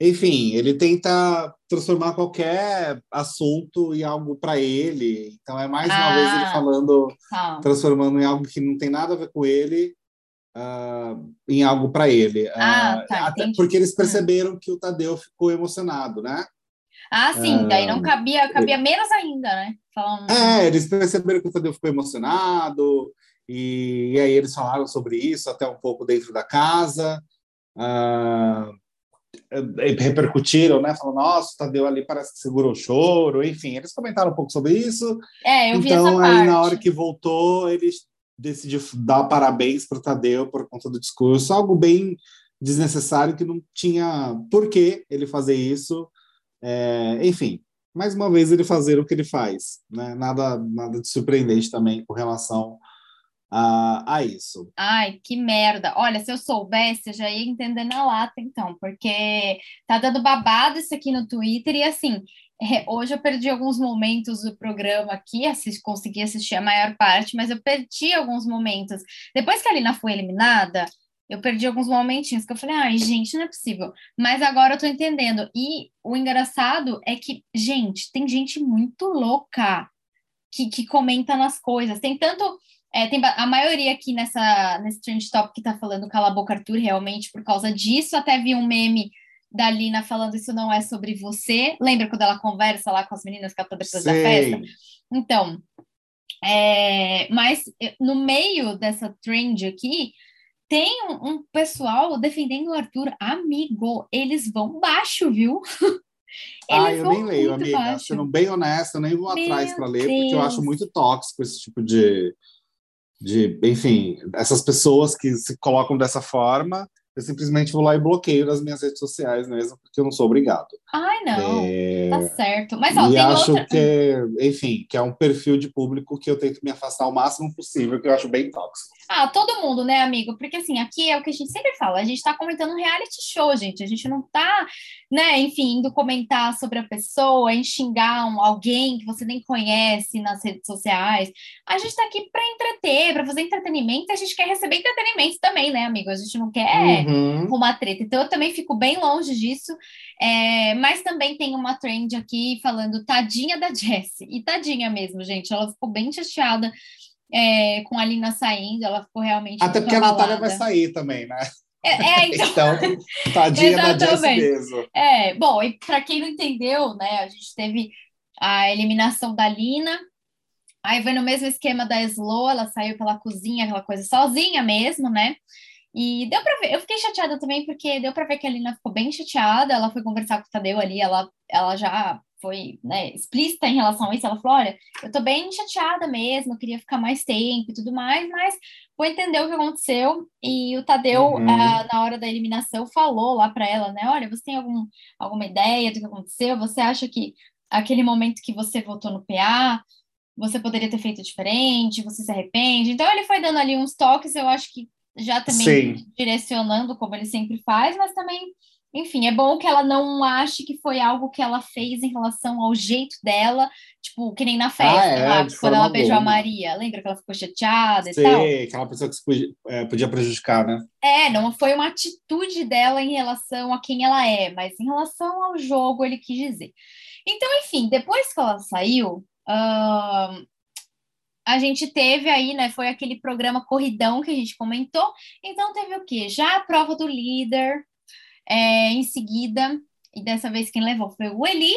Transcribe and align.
enfim, 0.00 0.54
ele 0.54 0.74
tenta 0.74 1.54
transformar 1.68 2.14
qualquer 2.14 3.00
assunto 3.08 3.94
em 3.94 4.02
algo 4.02 4.34
para 4.34 4.58
ele. 4.58 5.38
Então, 5.40 5.56
é 5.56 5.68
mais 5.68 5.86
uma 5.86 6.10
ah, 6.10 6.14
vez 6.14 6.32
ele 6.34 6.44
ah, 6.44 6.52
falando, 6.52 7.16
tá. 7.30 7.60
transformando 7.60 8.20
em 8.20 8.24
algo 8.24 8.44
que 8.44 8.60
não 8.60 8.76
tem 8.76 8.90
nada 8.90 9.14
a 9.14 9.16
ver 9.16 9.30
com 9.32 9.46
ele. 9.46 9.94
Uh, 10.54 11.32
em 11.48 11.62
algo 11.62 11.90
para 11.90 12.10
ele. 12.10 12.46
Ah, 12.50 13.02
uh, 13.02 13.06
tá, 13.06 13.26
até 13.28 13.50
porque 13.56 13.74
eles 13.74 13.94
perceberam 13.94 14.58
que 14.60 14.70
o 14.70 14.78
Tadeu 14.78 15.16
ficou 15.16 15.50
emocionado, 15.50 16.20
né? 16.20 16.44
Ah, 17.10 17.32
sim, 17.34 17.66
daí 17.68 17.86
não 17.86 18.02
cabia, 18.02 18.52
cabia 18.52 18.76
menos 18.76 19.10
ainda, 19.12 19.48
né? 19.48 19.74
Falando... 19.94 20.30
É, 20.30 20.66
eles 20.66 20.88
perceberam 20.88 21.40
que 21.40 21.48
o 21.48 21.52
Tadeu 21.52 21.72
ficou 21.72 21.88
emocionado, 21.88 23.12
e, 23.48 24.12
e, 24.14 24.20
aí 24.20 24.32
eles 24.32 24.54
falaram 24.54 24.86
sobre 24.86 25.16
isso 25.16 25.50
até 25.50 25.66
um 25.66 25.76
pouco 25.76 26.04
dentro 26.04 26.32
da 26.32 26.42
casa. 26.42 27.22
Uh, 27.76 28.72
repercutiram, 29.88 30.80
né? 30.80 30.94
Falando, 30.94 31.16
nossa, 31.16 31.56
Tadeu 31.56 31.86
ali 31.86 32.04
parece 32.04 32.34
que 32.34 32.38
segurou 32.38 32.72
o 32.72 32.76
choro, 32.76 33.42
enfim, 33.42 33.76
eles 33.76 33.92
comentaram 33.92 34.30
um 34.30 34.34
pouco 34.34 34.52
sobre 34.52 34.74
isso. 34.74 35.18
É, 35.44 35.74
eu 35.74 35.80
vi 35.80 35.90
então, 35.90 36.08
essa 36.08 36.26
aí 36.26 36.34
parte. 36.36 36.46
na 36.46 36.62
hora 36.62 36.76
que 36.76 36.90
voltou, 36.90 37.68
eles 37.68 38.06
decidiu 38.38 38.80
dar 38.94 39.24
parabéns 39.24 39.86
para 39.86 39.98
o 39.98 40.02
Tadeu 40.02 40.50
por 40.50 40.68
conta 40.68 40.90
do 40.90 41.00
discurso, 41.00 41.52
algo 41.52 41.76
bem 41.76 42.16
desnecessário 42.60 43.36
que 43.36 43.44
não 43.44 43.62
tinha 43.74 44.36
por 44.50 44.68
que 44.68 45.04
ele 45.10 45.26
fazer 45.26 45.54
isso. 45.54 46.08
É, 46.62 47.18
enfim, 47.22 47.60
mais 47.94 48.14
uma 48.14 48.30
vez 48.30 48.52
ele 48.52 48.64
fazer 48.64 48.98
o 48.98 49.04
que 49.04 49.14
ele 49.14 49.24
faz, 49.24 49.80
né? 49.90 50.14
Nada, 50.14 50.58
nada 50.58 51.00
de 51.00 51.08
surpreendente 51.08 51.70
também 51.70 52.04
com 52.04 52.14
relação 52.14 52.78
a, 53.52 54.16
a 54.16 54.24
isso. 54.24 54.72
Ai, 54.76 55.20
que 55.22 55.36
merda! 55.36 55.92
Olha, 55.96 56.18
se 56.20 56.32
eu 56.32 56.38
soubesse, 56.38 57.10
eu 57.10 57.12
já 57.12 57.30
ia 57.30 57.46
entender 57.46 57.84
na 57.84 58.04
lata, 58.04 58.40
então, 58.40 58.76
porque 58.80 59.58
tá 59.86 59.98
dando 59.98 60.22
babado 60.22 60.78
isso 60.78 60.94
aqui 60.94 61.12
no 61.12 61.28
Twitter 61.28 61.76
e 61.76 61.82
assim. 61.82 62.22
Hoje 62.86 63.12
eu 63.12 63.18
perdi 63.18 63.50
alguns 63.50 63.78
momentos 63.78 64.42
do 64.42 64.56
programa 64.56 65.12
aqui, 65.12 65.46
assisti, 65.46 65.82
consegui 65.82 66.22
assistir 66.22 66.54
a 66.54 66.60
maior 66.62 66.96
parte, 66.96 67.36
mas 67.36 67.50
eu 67.50 67.60
perdi 67.60 68.12
alguns 68.12 68.46
momentos. 68.46 69.02
Depois 69.34 69.60
que 69.60 69.68
a 69.68 69.74
Lina 69.74 69.92
foi 69.94 70.12
eliminada, 70.12 70.86
eu 71.28 71.40
perdi 71.40 71.66
alguns 71.66 71.88
momentinhos 71.88 72.44
que 72.44 72.52
eu 72.52 72.56
falei, 72.56 72.76
ai, 72.76 72.98
gente, 72.98 73.36
não 73.36 73.44
é 73.44 73.48
possível. 73.48 73.92
Mas 74.18 74.40
agora 74.42 74.74
eu 74.74 74.78
tô 74.78 74.86
entendendo. 74.86 75.50
E 75.54 75.90
o 76.04 76.16
engraçado 76.16 77.00
é 77.06 77.16
que, 77.16 77.42
gente, 77.54 78.12
tem 78.12 78.28
gente 78.28 78.60
muito 78.60 79.06
louca 79.06 79.88
que, 80.52 80.68
que 80.68 80.86
comenta 80.86 81.36
nas 81.36 81.58
coisas. 81.58 81.98
Tem 82.00 82.16
tanto. 82.16 82.44
É, 82.94 83.06
tem 83.06 83.20
a 83.24 83.46
maioria 83.46 83.92
aqui 83.92 84.12
nessa, 84.12 84.78
nesse 84.82 85.00
trend 85.00 85.30
top 85.30 85.52
que 85.54 85.62
tá 85.62 85.78
falando 85.78 86.08
Cala 86.08 86.28
a 86.28 86.34
Boca 86.34 86.52
Arthur, 86.52 86.78
realmente, 86.78 87.30
por 87.32 87.42
causa 87.42 87.72
disso. 87.72 88.16
Até 88.16 88.38
vi 88.38 88.54
um 88.54 88.66
meme 88.66 89.10
da 89.50 89.70
Lina 89.70 90.02
falando 90.02 90.34
isso 90.34 90.52
não 90.52 90.72
é 90.72 90.80
sobre 90.80 91.14
você. 91.14 91.76
Lembra 91.80 92.08
quando 92.08 92.22
ela 92.22 92.38
conversa 92.38 92.90
lá 92.90 93.06
com 93.06 93.14
as 93.14 93.24
meninas 93.24 93.54
que 93.54 93.60
ela 93.60 93.68
depois 93.70 94.04
da 94.04 94.12
festa? 94.12 94.60
Então, 95.12 95.62
é, 96.44 97.32
mas 97.32 97.64
no 98.00 98.14
meio 98.14 98.76
dessa 98.76 99.14
trend 99.22 99.66
aqui, 99.66 100.12
tem 100.68 101.06
um, 101.08 101.28
um, 101.28 101.44
pessoal 101.52 102.18
defendendo 102.18 102.68
o 102.68 102.72
Arthur, 102.72 103.14
amigo, 103.20 104.08
eles 104.10 104.50
vão 104.50 104.80
baixo, 104.80 105.30
viu? 105.30 105.60
ah, 106.70 106.92
eu 106.92 107.08
nem 107.10 107.24
leio, 107.24 107.52
amiga. 107.52 107.78
Baixo. 107.78 108.06
Sendo 108.06 108.24
bem 108.24 108.48
honesta, 108.48 108.96
eu 108.96 109.02
nem 109.02 109.14
vou 109.14 109.34
Meu 109.34 109.44
atrás 109.44 109.74
para 109.74 109.86
ler, 109.86 110.00
porque 110.06 110.34
eu 110.34 110.40
acho 110.40 110.62
muito 110.62 110.90
tóxico 110.90 111.42
esse 111.42 111.60
tipo 111.60 111.82
de, 111.82 112.34
de. 113.22 113.58
Enfim, 113.62 114.18
essas 114.34 114.60
pessoas 114.62 115.16
que 115.16 115.34
se 115.36 115.56
colocam 115.58 115.96
dessa 115.96 116.20
forma 116.20 116.88
eu 117.14 117.22
simplesmente 117.22 117.72
vou 117.72 117.82
lá 117.82 117.94
e 117.94 118.00
bloqueio 118.00 118.46
nas 118.46 118.62
minhas 118.62 118.82
redes 118.82 118.98
sociais 118.98 119.46
mesmo, 119.46 119.76
porque 119.82 120.00
eu 120.00 120.04
não 120.04 120.10
sou 120.10 120.26
obrigado. 120.26 120.68
Ai, 120.92 121.20
não. 121.24 121.62
É... 121.64 122.08
Tá 122.08 122.22
certo. 122.34 122.78
Mas, 122.78 122.96
ó, 122.96 123.10
e 123.10 123.18
acho 123.18 123.52
outra... 123.52 123.66
que, 123.66 124.14
enfim, 124.40 124.86
que 124.88 124.96
é 124.96 125.02
um 125.02 125.12
perfil 125.12 125.58
de 125.58 125.68
público 125.68 126.18
que 126.18 126.30
eu 126.30 126.38
tento 126.38 126.60
me 126.62 126.70
afastar 126.70 127.06
o 127.06 127.12
máximo 127.12 127.54
possível, 127.54 128.00
que 128.00 128.08
eu 128.08 128.14
acho 128.14 128.28
bem 128.28 128.50
tóxico. 128.50 128.94
Ah, 129.08 129.28
todo 129.28 129.60
mundo, 129.60 129.84
né, 129.84 130.00
amigo? 130.00 130.38
Porque, 130.38 130.56
assim, 130.56 130.78
aqui 130.78 131.10
é 131.10 131.18
o 131.18 131.22
que 131.22 131.30
a 131.30 131.32
gente 131.32 131.50
sempre 131.50 131.74
fala, 131.76 132.00
a 132.00 132.04
gente 132.04 132.22
tá 132.22 132.34
comentando 132.34 132.72
um 132.72 132.76
reality 132.76 133.16
show, 133.20 133.54
gente. 133.56 133.82
A 133.82 133.86
gente 133.86 134.08
não 134.08 134.22
tá, 134.32 134.66
né, 135.10 135.38
enfim, 135.38 135.78
indo 135.78 135.92
comentar 135.92 136.56
sobre 136.58 136.78
a 136.78 136.84
pessoa, 136.84 137.52
em 137.52 137.62
xingar 137.62 138.26
um, 138.26 138.40
alguém 138.40 138.98
que 138.98 139.04
você 139.04 139.24
nem 139.24 139.42
conhece 139.42 140.20
nas 140.20 140.42
redes 140.42 140.62
sociais. 140.64 141.30
A 141.66 141.76
gente 141.76 141.94
tá 141.94 142.04
aqui 142.04 142.28
para 142.32 142.42
entreter, 142.42 143.12
para 143.12 143.26
fazer 143.26 143.42
entretenimento, 143.42 144.10
a 144.12 144.16
gente 144.16 144.34
quer 144.34 144.46
receber 144.46 144.76
entretenimento 144.76 145.36
também, 145.40 145.70
né, 145.70 145.84
amigo? 145.84 146.08
A 146.08 146.16
gente 146.16 146.38
não 146.38 146.50
quer 146.50 147.01
uhum. 147.06 147.46
uma 147.46 147.72
treta. 147.74 148.02
Então 148.02 148.22
eu 148.22 148.28
também 148.28 148.52
fico 148.52 148.74
bem 148.74 148.98
longe 148.98 149.34
disso. 149.34 149.76
É, 150.20 150.74
mas 150.74 151.02
também 151.02 151.36
tem 151.36 151.54
uma 151.54 151.74
trend 151.74 152.14
aqui 152.14 152.60
falando 152.62 153.04
tadinha 153.04 153.58
da 153.58 153.68
Jessie. 153.68 154.28
E 154.30 154.42
tadinha 154.42 154.90
mesmo, 154.90 155.22
gente. 155.24 155.52
Ela 155.52 155.70
ficou 155.70 155.90
bem 155.90 156.12
chateada 156.12 156.72
é, 157.32 157.82
com 157.84 157.98
a 157.98 158.04
Lina 158.04 158.30
saindo, 158.30 158.84
ela 158.84 159.04
ficou 159.04 159.22
realmente. 159.22 159.62
Até 159.62 159.80
porque 159.80 159.96
abalada. 159.96 160.24
a 160.24 160.26
Natália 160.26 160.48
vai 160.48 160.56
sair 160.56 160.92
também, 160.92 161.26
né? 161.26 161.38
É, 161.84 161.90
é 161.90 162.28
então... 162.28 162.74
então, 163.26 163.32
tadinha 163.32 163.76
da 163.76 163.98
Jessie 163.98 164.36
mesmo. 164.36 164.86
É, 164.94 165.34
bom, 165.34 165.62
e 165.62 165.78
para 165.78 166.00
quem 166.00 166.20
não 166.20 166.28
entendeu, 166.28 166.94
né, 166.94 167.20
a 167.20 167.28
gente 167.28 167.54
teve 167.56 167.90
a 168.40 168.70
eliminação 168.70 169.34
da 169.34 169.48
Lina, 169.48 169.98
aí 170.82 171.02
foi 171.02 171.12
no 171.12 171.22
mesmo 171.22 171.46
esquema 171.46 171.86
da 171.86 172.02
Slow, 172.02 172.50
ela 172.50 172.68
saiu 172.68 172.96
pela 172.96 173.18
cozinha, 173.18 173.64
aquela 173.64 173.82
coisa 173.82 174.02
sozinha 174.04 174.62
mesmo, 174.62 175.08
né? 175.10 175.36
E 175.94 176.26
deu 176.26 176.42
para 176.42 176.58
ver, 176.60 176.74
eu 176.74 176.80
fiquei 176.80 176.98
chateada 176.98 177.38
também, 177.38 177.66
porque 177.66 178.00
deu 178.00 178.12
para 178.12 178.24
ver 178.24 178.38
que 178.38 178.46
a 178.46 178.50
Lina 178.50 178.74
ficou 178.74 178.92
bem 178.92 179.12
chateada, 179.12 179.74
ela 179.74 179.90
foi 179.90 180.02
conversar 180.02 180.38
com 180.38 180.48
o 180.48 180.50
Tadeu 180.50 180.80
ali, 180.80 181.00
ela, 181.00 181.28
ela 181.50 181.76
já 181.76 182.20
foi 182.40 182.80
né, 182.82 183.10
explícita 183.14 183.68
em 183.68 183.76
relação 183.76 184.10
a 184.10 184.14
isso, 184.14 184.26
ela 184.26 184.40
falou, 184.40 184.58
olha, 184.58 184.76
eu 185.02 185.12
tô 185.12 185.20
bem 185.20 185.52
chateada 185.52 186.08
mesmo, 186.08 186.54
eu 186.54 186.58
queria 186.58 186.78
ficar 186.78 186.98
mais 186.98 187.24
tempo 187.24 187.70
e 187.70 187.74
tudo 187.74 187.92
mais, 187.92 188.28
mas 188.28 188.56
vou 188.98 189.06
entender 189.06 189.40
o 189.40 189.48
que 189.48 189.54
aconteceu, 189.54 190.26
e 190.42 190.76
o 190.76 190.84
Tadeu, 190.84 191.24
uhum. 191.24 191.44
uh, 191.44 191.86
na 191.92 192.02
hora 192.02 192.18
da 192.18 192.26
eliminação, 192.26 192.86
falou 192.86 193.34
lá 193.34 193.50
para 193.50 193.68
ela, 193.68 193.92
né, 193.92 194.02
olha, 194.06 194.28
você 194.28 194.42
tem 194.42 194.56
algum, 194.56 194.86
alguma 195.18 195.46
ideia 195.46 195.92
do 195.92 196.00
que 196.00 196.06
aconteceu? 196.06 196.58
Você 196.58 196.80
acha 196.80 197.06
que 197.06 197.34
aquele 197.70 198.02
momento 198.02 198.42
que 198.42 198.52
você 198.52 198.82
votou 198.82 199.12
no 199.12 199.24
PA, 199.24 199.82
você 200.36 200.58
poderia 200.58 200.90
ter 200.90 200.98
feito 200.98 201.22
diferente, 201.22 202.02
você 202.02 202.22
se 202.22 202.30
arrepende? 202.30 202.90
Então 202.90 203.10
ele 203.12 203.24
foi 203.24 203.40
dando 203.40 203.58
ali 203.58 203.76
uns 203.76 203.94
toques, 203.94 204.34
eu 204.34 204.48
acho 204.48 204.72
que 204.72 204.88
já 205.16 205.40
também 205.40 205.96
Sim. 205.96 206.06
direcionando 206.16 206.96
como 206.96 207.14
ele 207.14 207.26
sempre 207.26 207.62
faz, 207.64 207.96
mas 207.96 208.14
também, 208.14 208.40
enfim, 208.94 209.26
é 209.26 209.32
bom 209.32 209.58
que 209.58 209.66
ela 209.66 209.82
não 209.82 210.24
ache 210.24 210.64
que 210.64 210.78
foi 210.78 211.00
algo 211.00 211.30
que 211.30 211.42
ela 211.42 211.60
fez 211.60 212.02
em 212.02 212.08
relação 212.08 212.60
ao 212.60 212.74
jeito 212.74 213.16
dela, 213.22 213.68
tipo, 214.02 214.32
que 214.34 214.44
nem 214.44 214.56
na 214.56 214.70
festa, 214.70 215.00
ah, 215.00 215.06
é, 215.06 215.28
lá, 215.28 215.46
quando 215.60 215.74
ela 215.74 215.88
beijou 215.88 216.16
a 216.16 216.20
Maria. 216.20 216.74
Lembra 216.74 217.02
que 217.02 217.08
ela 217.08 217.16
ficou 217.16 217.34
chateada 217.34 218.12
Sim, 218.12 218.20
e 218.20 218.24
tal? 218.24 218.42
aquela 218.68 218.88
pessoa 218.88 219.10
que 219.10 219.16
podia, 219.24 219.48
é, 219.68 219.84
podia 219.84 220.08
prejudicar, 220.08 220.66
né? 220.66 220.78
É, 221.02 221.30
não 221.30 221.52
foi 221.52 221.74
uma 221.74 221.88
atitude 221.88 222.64
dela 222.64 223.02
em 223.02 223.12
relação 223.12 223.72
a 223.72 223.80
quem 223.80 224.04
ela 224.04 224.26
é, 224.26 224.52
mas 224.52 224.78
em 224.80 224.84
relação 224.84 225.44
ao 225.44 225.58
jogo 225.58 226.04
ele 226.04 226.18
quis 226.18 226.52
dizer. 226.52 226.72
Então, 227.26 227.48
enfim, 227.60 227.88
depois 227.88 228.32
que 228.32 228.40
ela 228.40 228.58
saiu, 228.58 229.24
uh, 229.48 230.46
a 231.46 231.58
gente 231.58 231.92
teve 231.92 232.28
aí, 232.28 232.54
né? 232.54 232.70
Foi 232.70 232.88
aquele 232.88 233.20
programa 233.20 233.64
Corridão 233.64 234.20
que 234.20 234.30
a 234.30 234.34
gente 234.34 234.56
comentou. 234.56 235.12
Então 235.44 235.72
teve 235.72 235.96
o 235.96 236.04
quê? 236.04 236.28
Já 236.28 236.56
a 236.56 236.60
prova 236.60 236.94
do 236.96 237.06
líder, 237.06 237.84
é, 238.48 238.90
em 238.90 239.02
seguida, 239.02 239.80
e 240.14 240.22
dessa 240.22 240.50
vez 240.50 240.70
quem 240.70 240.82
levou 240.82 241.10
foi 241.10 241.28
o 241.28 241.46
Eli. 241.46 241.74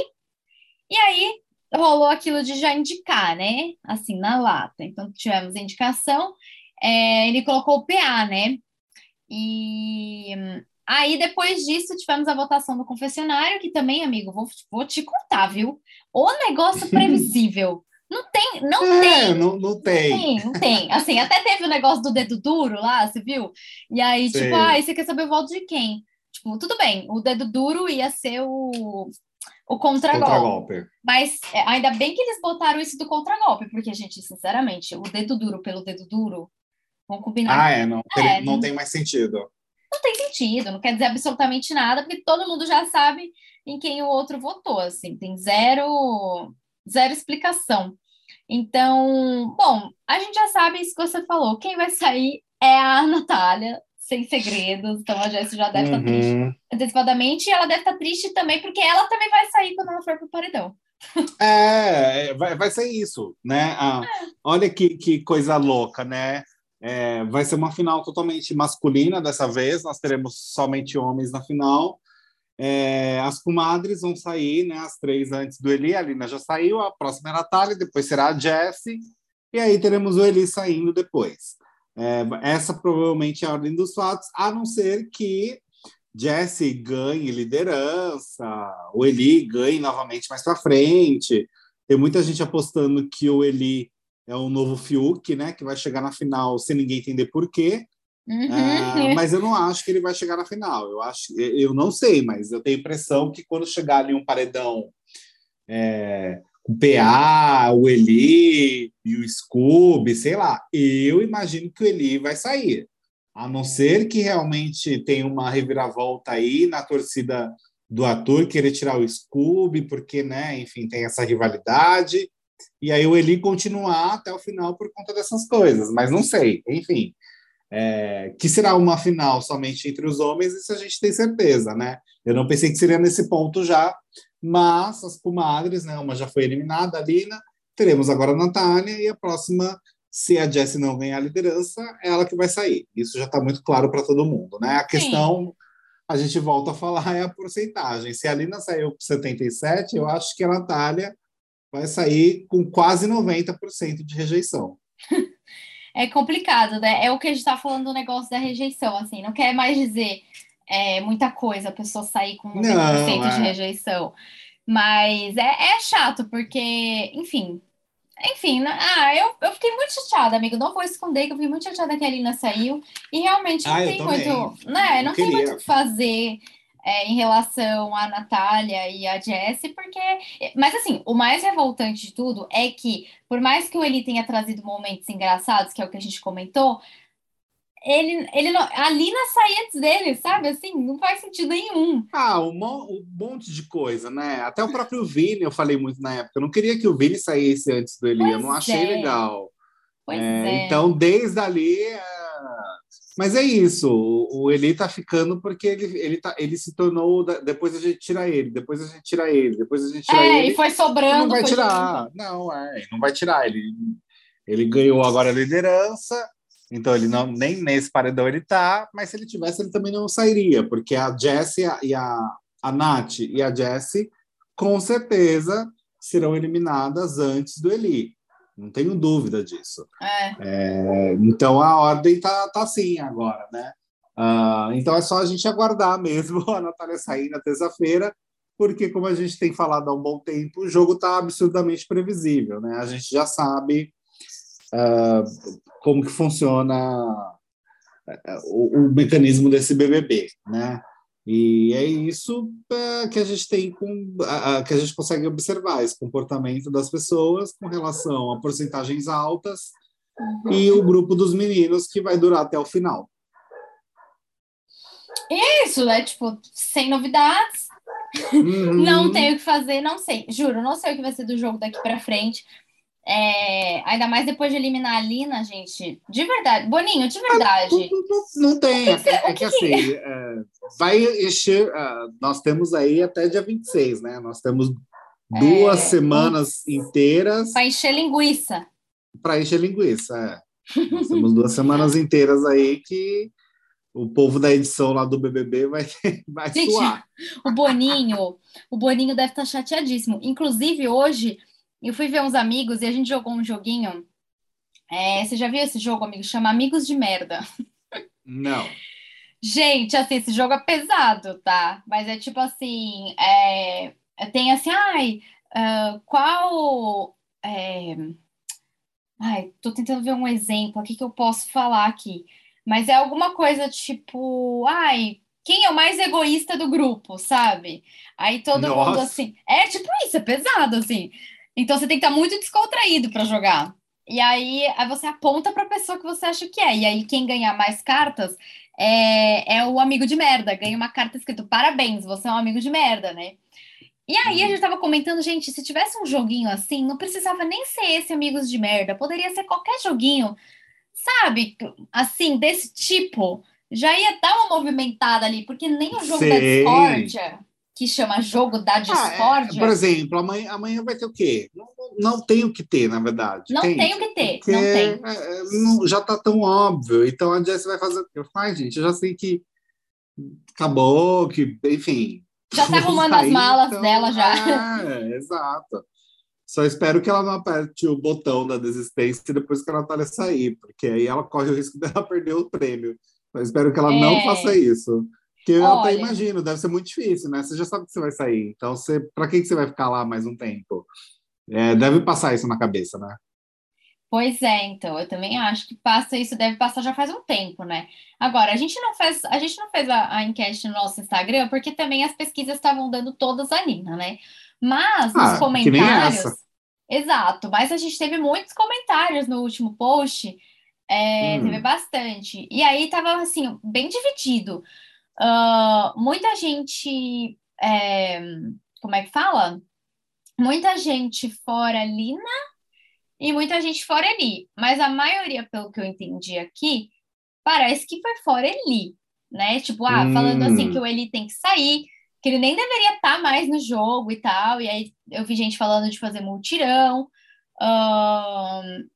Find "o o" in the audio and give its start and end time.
28.41-29.79, 248.45-248.93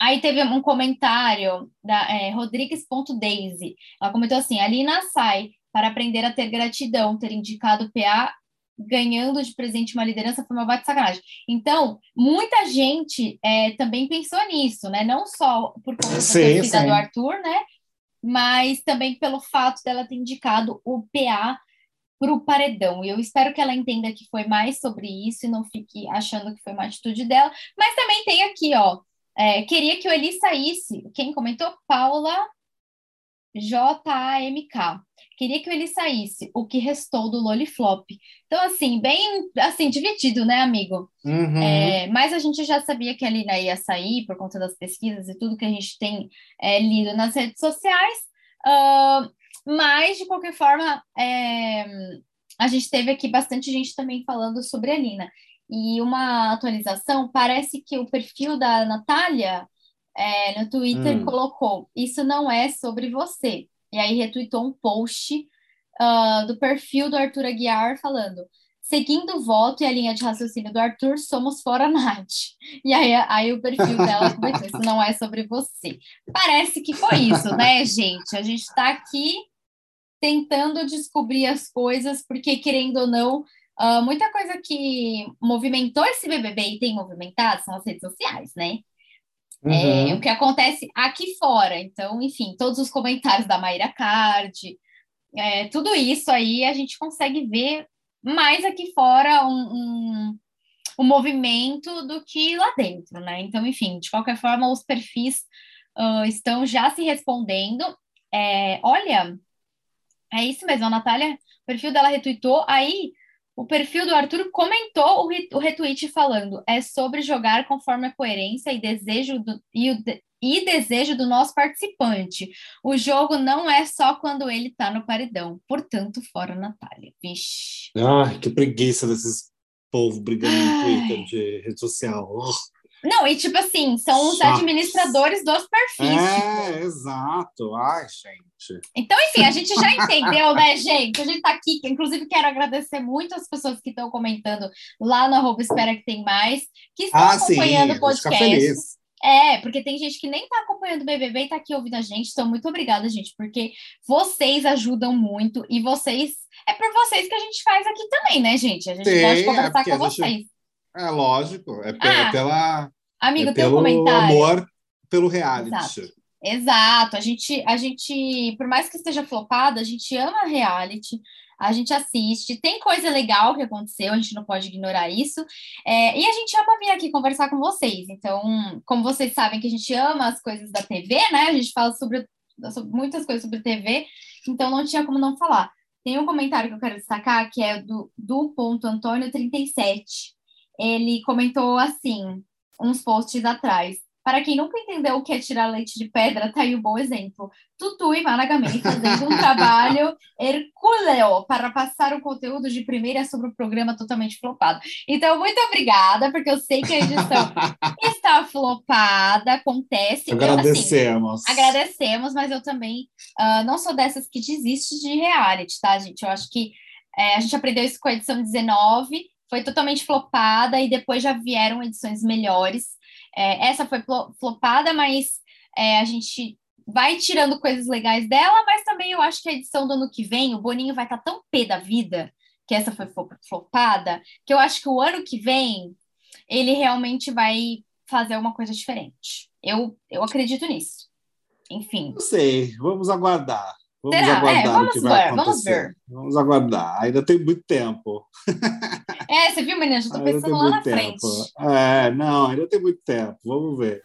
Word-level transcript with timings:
aí 0.00 0.20
teve 0.20 0.42
um 0.42 0.60
comentário 0.60 1.70
da 1.84 2.10
é, 2.10 2.30
Rodrigues.daisy. 2.30 3.76
Ela 4.02 4.12
comentou 4.12 4.38
assim: 4.38 4.58
Alina 4.60 5.00
sai 5.12 5.50
para 5.72 5.88
aprender 5.88 6.24
a 6.24 6.32
ter 6.32 6.48
gratidão, 6.48 7.18
ter 7.18 7.32
indicado 7.32 7.84
o 7.84 7.92
PA 7.92 8.34
ganhando 8.88 9.42
de 9.42 9.54
presente 9.54 9.94
uma 9.94 10.04
liderança 10.04 10.44
foi 10.44 10.56
uma 10.56 10.64
bate 10.64 10.86
sacanagem. 10.86 11.22
Então, 11.48 11.98
muita 12.16 12.66
gente 12.66 13.38
é, 13.44 13.72
também 13.72 14.08
pensou 14.08 14.38
nisso, 14.48 14.88
né? 14.88 15.04
Não 15.04 15.26
só 15.26 15.74
por 15.84 15.96
conta 15.96 16.08
da 16.08 16.14
torcida 16.14 16.84
do 16.84 16.92
Arthur, 16.92 17.40
né? 17.42 17.60
Mas 18.22 18.82
também 18.82 19.18
pelo 19.18 19.40
fato 19.40 19.82
dela 19.84 20.06
ter 20.06 20.14
indicado 20.14 20.80
o 20.84 21.02
PA 21.12 21.58
para 22.18 22.32
o 22.32 22.40
paredão. 22.40 23.04
E 23.04 23.08
eu 23.08 23.18
espero 23.18 23.54
que 23.54 23.60
ela 23.60 23.74
entenda 23.74 24.12
que 24.12 24.28
foi 24.30 24.46
mais 24.46 24.78
sobre 24.78 25.08
isso 25.28 25.46
e 25.46 25.48
não 25.48 25.64
fique 25.64 26.08
achando 26.10 26.54
que 26.54 26.62
foi 26.62 26.72
uma 26.72 26.84
atitude 26.84 27.24
dela. 27.24 27.50
Mas 27.78 27.94
também 27.94 28.24
tem 28.24 28.42
aqui, 28.44 28.74
ó. 28.74 29.00
É, 29.36 29.62
queria 29.62 29.98
que 29.98 30.08
o 30.08 30.12
Eli 30.12 30.32
saísse. 30.32 31.10
Quem 31.14 31.32
comentou? 31.32 31.74
Paula 31.86 32.46
J-A-M-K. 33.54 35.02
Queria 35.36 35.62
que 35.62 35.70
o 35.70 35.72
Eli 35.72 35.88
saísse. 35.88 36.50
O 36.54 36.66
que 36.66 36.78
restou 36.78 37.30
do 37.30 37.38
Loliflop. 37.38 38.04
Então, 38.46 38.60
assim, 38.64 39.00
bem 39.00 39.50
assim, 39.58 39.90
dividido, 39.90 40.44
né, 40.44 40.60
amigo? 40.60 41.10
Uhum. 41.24 41.62
É, 41.62 42.06
mas 42.08 42.32
a 42.32 42.38
gente 42.38 42.64
já 42.64 42.80
sabia 42.82 43.16
que 43.16 43.24
a 43.24 43.30
Lina 43.30 43.58
ia 43.58 43.76
sair 43.76 44.26
por 44.26 44.36
conta 44.36 44.58
das 44.58 44.76
pesquisas 44.76 45.28
e 45.28 45.38
tudo 45.38 45.56
que 45.56 45.64
a 45.64 45.70
gente 45.70 45.98
tem 45.98 46.28
é, 46.60 46.80
lido 46.80 47.16
nas 47.16 47.34
redes 47.34 47.58
sociais. 47.58 48.18
Uh, 48.66 49.30
mas, 49.66 50.18
de 50.18 50.26
qualquer 50.26 50.52
forma, 50.52 51.02
é, 51.18 51.84
a 52.58 52.68
gente 52.68 52.90
teve 52.90 53.10
aqui 53.10 53.28
bastante 53.28 53.70
gente 53.72 53.94
também 53.94 54.22
falando 54.24 54.62
sobre 54.62 54.90
a 54.90 54.98
Lina. 54.98 55.30
E 55.70 56.00
uma 56.00 56.52
atualização, 56.52 57.30
parece 57.30 57.80
que 57.80 57.96
o 57.98 58.10
perfil 58.10 58.58
da 58.58 58.84
Natália 58.84 59.66
é, 60.16 60.60
no 60.60 60.68
Twitter 60.68 61.16
hum. 61.16 61.24
colocou: 61.24 61.88
Isso 61.94 62.24
não 62.24 62.50
é 62.50 62.68
sobre 62.68 63.10
você. 63.10 63.66
E 63.92 63.98
aí 63.98 64.16
retweetou 64.16 64.66
um 64.66 64.72
post 64.72 65.34
uh, 66.00 66.46
do 66.46 66.58
perfil 66.58 67.10
do 67.10 67.16
Arthur 67.16 67.46
Aguiar 67.46 67.98
falando: 67.98 68.46
seguindo 68.90 69.36
o 69.36 69.44
voto 69.44 69.82
e 69.82 69.86
a 69.86 69.92
linha 69.92 70.12
de 70.12 70.24
raciocínio 70.24 70.72
do 70.72 70.78
Arthur, 70.78 71.16
somos 71.16 71.62
fora 71.62 71.88
Nath. 71.88 72.26
E 72.84 72.92
aí, 72.92 73.14
aí 73.14 73.52
o 73.52 73.60
perfil 73.60 73.96
dela 73.96 74.32
comentou: 74.34 74.66
Isso 74.66 74.78
não 74.78 75.02
é 75.02 75.12
sobre 75.12 75.46
você. 75.46 75.98
Parece 76.32 76.82
que 76.82 76.92
foi 76.92 77.18
isso, 77.18 77.54
né, 77.56 77.84
gente? 77.84 78.36
A 78.36 78.42
gente 78.42 78.62
está 78.62 78.88
aqui 78.90 79.34
tentando 80.20 80.84
descobrir 80.86 81.46
as 81.46 81.70
coisas, 81.70 82.22
porque, 82.26 82.56
querendo 82.56 82.98
ou 82.98 83.06
não, 83.06 83.40
uh, 83.80 84.02
muita 84.02 84.30
coisa 84.30 84.60
que 84.62 85.26
movimentou 85.40 86.04
esse 86.04 86.28
BBB 86.28 86.62
e 86.62 86.78
tem 86.78 86.94
movimentado 86.94 87.62
são 87.64 87.76
as 87.76 87.86
redes 87.86 88.00
sociais, 88.00 88.52
né? 88.54 88.80
Uhum. 89.62 89.72
É, 89.72 90.14
o 90.14 90.20
que 90.20 90.28
acontece 90.28 90.88
aqui 90.94 91.36
fora. 91.38 91.78
Então, 91.78 92.20
enfim, 92.22 92.56
todos 92.58 92.78
os 92.78 92.90
comentários 92.90 93.46
da 93.46 93.58
Mayra 93.58 93.92
Card, 93.92 94.78
é, 95.36 95.68
tudo 95.68 95.94
isso 95.94 96.30
aí 96.30 96.64
a 96.64 96.72
gente 96.72 96.98
consegue 96.98 97.46
ver 97.46 97.86
mais 98.22 98.64
aqui 98.64 98.92
fora 98.92 99.46
um, 99.46 99.52
um, 99.52 100.38
um, 100.98 101.04
movimento 101.04 102.06
do 102.06 102.24
que 102.24 102.56
lá 102.56 102.74
dentro, 102.76 103.20
né? 103.20 103.40
Então, 103.40 103.66
enfim, 103.66 103.98
de 103.98 104.10
qualquer 104.10 104.36
forma, 104.36 104.70
os 104.70 104.82
perfis 104.82 105.42
uh, 105.98 106.24
estão 106.24 106.66
já 106.66 106.90
se 106.90 107.02
respondendo. 107.02 107.84
É, 108.32 108.80
olha, 108.82 109.38
é 110.32 110.44
isso 110.44 110.66
mesmo, 110.66 110.86
a 110.86 110.90
Natália, 110.90 111.34
o 111.34 111.66
perfil 111.66 111.92
dela 111.92 112.08
retweetou, 112.08 112.64
aí 112.68 113.12
o 113.60 113.66
perfil 113.66 114.06
do 114.06 114.14
Arthur 114.14 114.50
comentou 114.50 115.26
o, 115.26 115.58
retweet 115.58 116.08
falando: 116.08 116.62
é 116.66 116.80
sobre 116.80 117.20
jogar 117.20 117.68
conforme 117.68 118.06
a 118.06 118.12
coerência 118.12 118.72
e 118.72 118.80
desejo 118.80 119.38
do, 119.38 119.60
e, 119.74 119.90
o, 119.90 120.02
e 120.40 120.64
desejo 120.64 121.14
do 121.14 121.26
nosso 121.26 121.54
participante. 121.54 122.50
O 122.82 122.96
jogo 122.96 123.36
não 123.36 123.70
é 123.70 123.84
só 123.84 124.14
quando 124.14 124.48
ele 124.48 124.68
está 124.68 124.90
no 124.90 125.04
paredão. 125.04 125.60
Portanto, 125.68 126.22
fora 126.32 126.54
Natália. 126.54 127.12
Vixe. 127.22 127.90
Ai, 127.98 128.38
que 128.38 128.48
preguiça 128.48 129.06
desses 129.06 129.50
povo 129.90 130.22
brigando 130.22 130.56
no 130.56 130.82
Twitter 130.82 131.24
de 131.26 131.60
rede 131.60 131.78
social. 131.78 132.30
Oh. 132.32 132.79
Não, 133.04 133.26
e 133.26 133.36
tipo 133.36 133.56
assim, 133.58 133.96
são 133.98 134.30
os 134.30 134.40
administradores 134.40 135.44
dos 135.44 135.66
perfis. 135.68 136.18
É, 136.18 136.72
tipo. 136.72 136.84
exato. 136.84 137.74
Ai, 137.76 138.06
gente. 138.08 138.80
Então, 138.94 139.16
enfim, 139.28 139.44
a 139.44 139.50
gente 139.50 139.74
já 139.74 139.92
entendeu, 139.92 140.54
né, 140.54 140.76
gente? 140.76 141.20
A 141.20 141.24
gente 141.24 141.40
tá 141.40 141.50
aqui, 141.50 141.80
inclusive 141.84 142.26
quero 142.26 142.46
agradecer 142.46 143.00
muito 143.00 143.34
as 143.34 143.48
pessoas 143.48 143.80
que 143.80 143.90
estão 143.90 144.10
comentando 144.10 144.70
lá 145.00 145.28
no 145.28 145.36
arroba 145.36 145.62
Espera 145.62 145.94
Que 145.94 146.04
Tem 146.04 146.22
Mais, 146.22 146.62
que 146.94 147.04
estão 147.04 147.20
ah, 147.20 147.34
acompanhando 147.34 147.92
sim, 147.92 147.96
o 147.96 148.00
podcast. 148.00 149.00
É, 149.22 149.58
porque 149.58 149.82
tem 149.82 149.98
gente 149.98 150.18
que 150.18 150.28
nem 150.28 150.48
tá 150.48 150.60
acompanhando 150.60 151.02
o 151.02 151.04
BBB 151.04 151.44
e 151.44 151.48
tá 151.48 151.56
aqui 151.56 151.74
ouvindo 151.74 151.94
a 151.94 152.00
gente. 152.00 152.30
Então, 152.32 152.48
muito 152.48 152.66
obrigada, 152.66 153.08
gente, 153.08 153.34
porque 153.36 153.72
vocês 154.06 154.64
ajudam 154.64 155.14
muito 155.14 155.64
e 155.68 155.80
vocês. 155.80 156.32
É 156.66 156.72
por 156.72 156.90
vocês 156.92 157.28
que 157.28 157.34
a 157.34 157.38
gente 157.38 157.62
faz 157.62 157.86
aqui 157.86 158.08
também, 158.08 158.40
né, 158.40 158.56
gente? 158.56 158.90
A 158.90 158.94
gente 158.94 159.08
Sim, 159.08 159.20
gosta 159.20 159.36
de 159.36 159.44
conversar 159.44 159.80
é 159.80 159.84
com 159.84 159.98
vocês. 159.98 160.32
Gente... 160.32 160.59
É 160.96 161.10
lógico, 161.10 161.82
é, 161.82 161.96
ah, 162.00 162.08
é 162.08 162.30
pela. 162.32 162.92
Amigo, 163.20 163.50
é 163.50 163.54
teu 163.54 163.70
comentário. 163.70 164.34
amor 164.34 164.66
pelo 165.08 165.28
reality. 165.28 165.74
Exato. 165.74 166.20
Exato. 166.42 167.16
A 167.16 167.20
gente, 167.20 167.62
a 167.66 167.76
gente, 167.76 168.54
por 168.56 168.66
mais 168.66 168.88
que 168.88 168.96
esteja 168.96 169.26
flopado, 169.26 169.78
a 169.78 169.84
gente 169.84 170.16
ama 170.16 170.46
reality 170.46 171.20
a 171.60 171.72
gente 171.72 171.92
assiste, 171.92 172.58
tem 172.58 172.80
coisa 172.80 173.10
legal 173.10 173.54
que 173.54 173.60
aconteceu, 173.60 174.14
a 174.14 174.16
gente 174.16 174.34
não 174.34 174.42
pode 174.42 174.68
ignorar 174.68 175.10
isso, 175.10 175.44
é, 175.86 176.18
e 176.18 176.26
a 176.26 176.32
gente 176.32 176.56
ama 176.56 176.78
vir 176.78 176.90
aqui 176.90 177.10
conversar 177.10 177.50
com 177.50 177.58
vocês. 177.58 178.08
Então, 178.08 178.80
como 178.86 179.02
vocês 179.02 179.34
sabem 179.34 179.60
que 179.60 179.66
a 179.66 179.70
gente 179.70 179.92
ama 179.92 180.28
as 180.28 180.40
coisas 180.40 180.72
da 180.72 180.82
TV, 180.82 181.16
né? 181.30 181.48
A 181.48 181.52
gente 181.52 181.70
fala 181.72 181.92
sobre, 181.92 182.26
sobre 182.72 182.90
muitas 182.90 183.26
coisas 183.26 183.42
sobre 183.42 183.60
TV, 183.60 184.06
então 184.48 184.70
não 184.70 184.86
tinha 184.86 185.04
como 185.04 185.18
não 185.18 185.36
falar. 185.36 185.70
Tem 186.02 186.18
um 186.18 186.24
comentário 186.24 186.70
que 186.70 186.76
eu 186.76 186.80
quero 186.80 186.96
destacar, 186.96 187.50
que 187.52 187.62
é 187.62 187.82
do, 187.82 188.10
do 188.16 188.54
ponto 188.56 188.86
Antônio 188.86 189.30
37. 189.30 190.34
Ele 190.80 191.20
comentou 191.22 191.76
assim, 191.76 192.42
uns 192.80 193.02
posts 193.02 193.44
atrás. 193.44 193.98
Para 194.22 194.42
quem 194.42 194.54
nunca 194.54 194.78
entendeu 194.78 195.16
o 195.16 195.22
que 195.22 195.32
é 195.32 195.38
tirar 195.38 195.66
leite 195.66 195.98
de 195.98 196.10
pedra, 196.10 196.52
tá 196.52 196.60
aí 196.60 196.76
um 196.76 196.80
bom 196.80 196.98
exemplo. 196.98 197.50
Tutu 197.78 198.14
e 198.14 198.22
Managami 198.22 198.80
fazendo 198.80 199.24
um 199.24 199.28
trabalho 199.38 200.14
hercúleo 200.38 201.46
para 201.48 201.70
passar 201.70 202.14
o 202.14 202.20
conteúdo 202.20 202.68
de 202.68 202.84
primeira 202.84 203.24
sobre 203.24 203.48
o 203.48 203.54
programa 203.54 203.96
totalmente 203.96 204.38
flopado. 204.38 204.78
Então, 205.08 205.38
muito 205.38 205.58
obrigada, 205.62 206.30
porque 206.30 206.50
eu 206.50 206.58
sei 206.58 206.82
que 206.82 206.92
a 206.92 206.98
edição 206.98 207.50
está 208.02 208.44
flopada, 208.44 209.54
acontece. 209.54 210.30
Agradecemos. 210.30 211.42
Eu, 211.48 211.52
assim, 211.52 211.52
agradecemos, 211.52 212.34
mas 212.34 212.50
eu 212.50 212.62
também 212.62 213.08
uh, 213.40 213.64
não 213.64 213.78
sou 213.78 213.96
dessas 213.96 214.28
que 214.30 214.38
desiste 214.38 215.00
de 215.00 215.14
reality, 215.14 215.80
tá, 215.80 215.98
gente? 215.98 216.22
Eu 216.22 216.28
acho 216.28 216.50
que 216.50 216.72
é, 217.16 217.36
a 217.36 217.40
gente 217.40 217.56
aprendeu 217.56 217.84
isso 217.84 217.98
com 217.98 218.08
a 218.08 218.12
edição 218.12 218.40
19, 218.40 219.24
foi 219.50 219.62
totalmente 219.62 220.06
flopada 220.06 220.80
e 220.80 220.88
depois 220.88 221.22
já 221.22 221.32
vieram 221.34 221.82
edições 221.82 222.22
melhores. 222.22 222.90
É, 223.36 223.68
essa 223.68 223.84
foi 223.84 224.02
flopada, 224.38 224.94
mas 224.94 225.40
é, 225.76 225.98
a 225.98 226.04
gente 226.04 226.58
vai 226.86 227.18
tirando 227.18 227.60
coisas 227.60 227.86
legais 227.86 228.28
dela, 228.28 228.64
mas 228.64 228.84
também 228.84 229.12
eu 229.12 229.20
acho 229.20 229.42
que 229.42 229.48
a 229.48 229.52
edição 229.52 229.86
do 229.86 229.94
ano 229.94 230.10
que 230.10 230.24
vem, 230.24 230.54
o 230.54 230.60
Boninho 230.60 230.94
vai 230.94 231.04
estar 231.04 231.18
tá 231.18 231.24
tão 231.24 231.42
pé 231.50 231.64
da 231.64 231.78
vida 231.78 232.32
que 232.66 232.74
essa 232.74 232.92
foi 232.92 233.08
flopada, 233.48 234.22
que 234.46 234.54
eu 234.54 234.58
acho 234.58 234.80
que 234.80 234.88
o 234.88 235.00
ano 235.00 235.24
que 235.24 235.40
vem 235.40 235.96
ele 236.48 236.72
realmente 236.72 237.30
vai 237.30 237.84
fazer 238.08 238.36
uma 238.36 238.52
coisa 238.52 238.72
diferente. 238.72 239.50
Eu, 239.62 239.96
eu 240.10 240.22
acredito 240.22 240.66
nisso. 240.66 241.08
Enfim. 241.70 242.12
Não 242.12 242.20
sei, 242.20 242.76
vamos 242.76 243.08
aguardar. 243.08 243.76
Vamos 244.02 244.18
Será? 244.18 244.38
aguardar 244.38 244.64
é, 244.64 244.68
vamos 244.68 244.88
o 244.88 244.92
que 244.92 245.00
vai 245.00 245.22
ver, 245.22 245.28
acontecer. 245.28 245.44
Vamos 245.44 245.64
ver. 245.64 245.96
Vamos 246.08 246.36
aguardar. 246.36 247.02
Ainda 247.02 247.22
tem 247.22 247.38
muito 247.38 247.62
tempo. 247.66 248.24
É, 249.28 249.52
você 249.52 249.62
viu, 249.62 249.78
menina? 249.78 250.00
Já 250.00 250.10
tô 250.10 250.20
pensando 250.24 250.56
lá 250.56 250.70
na 250.70 250.82
tempo. 250.82 250.96
frente. 250.96 251.52
É, 251.60 252.10
não, 252.10 252.48
ainda 252.48 252.66
tem 252.66 252.80
muito 252.80 252.98
tempo. 253.04 253.36
Vamos 253.44 253.78
ver. 253.78 254.02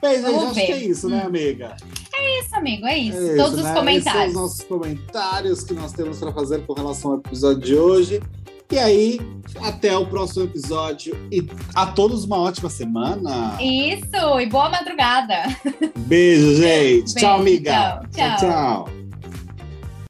Bem, 0.00 0.22
Vamos 0.22 0.44
acho 0.44 0.54
ver. 0.54 0.66
que 0.66 0.72
é 0.72 0.84
isso, 0.84 1.08
né, 1.08 1.22
amiga? 1.22 1.76
É 2.14 2.40
isso, 2.40 2.54
amigo, 2.54 2.86
é 2.86 2.96
isso. 2.96 3.18
É 3.18 3.36
Todos 3.36 3.52
isso, 3.54 3.60
os 3.60 3.64
né? 3.64 3.74
comentários. 3.74 4.06
Esses 4.06 4.12
são 4.12 4.26
os 4.28 4.34
nossos 4.34 4.62
comentários 4.62 5.64
que 5.64 5.74
nós 5.74 5.92
temos 5.92 6.18
para 6.18 6.32
fazer 6.32 6.64
com 6.64 6.72
relação 6.74 7.12
ao 7.12 7.18
episódio 7.18 7.60
de 7.60 7.74
hoje. 7.74 8.22
E 8.70 8.78
aí, 8.78 9.20
até 9.62 9.96
o 9.96 10.06
próximo 10.06 10.44
episódio. 10.44 11.16
E 11.32 11.44
a 11.74 11.86
todos 11.86 12.24
uma 12.24 12.38
ótima 12.38 12.70
semana. 12.70 13.56
Isso, 13.60 14.40
e 14.40 14.46
boa 14.46 14.68
madrugada. 14.68 15.42
Beijo, 15.96 16.54
gente. 16.54 17.14
Beijo, 17.14 17.14
tchau, 17.14 17.40
amiga. 17.40 18.00
tchau. 18.12 18.36
tchau. 18.36 18.36
tchau. 18.36 19.07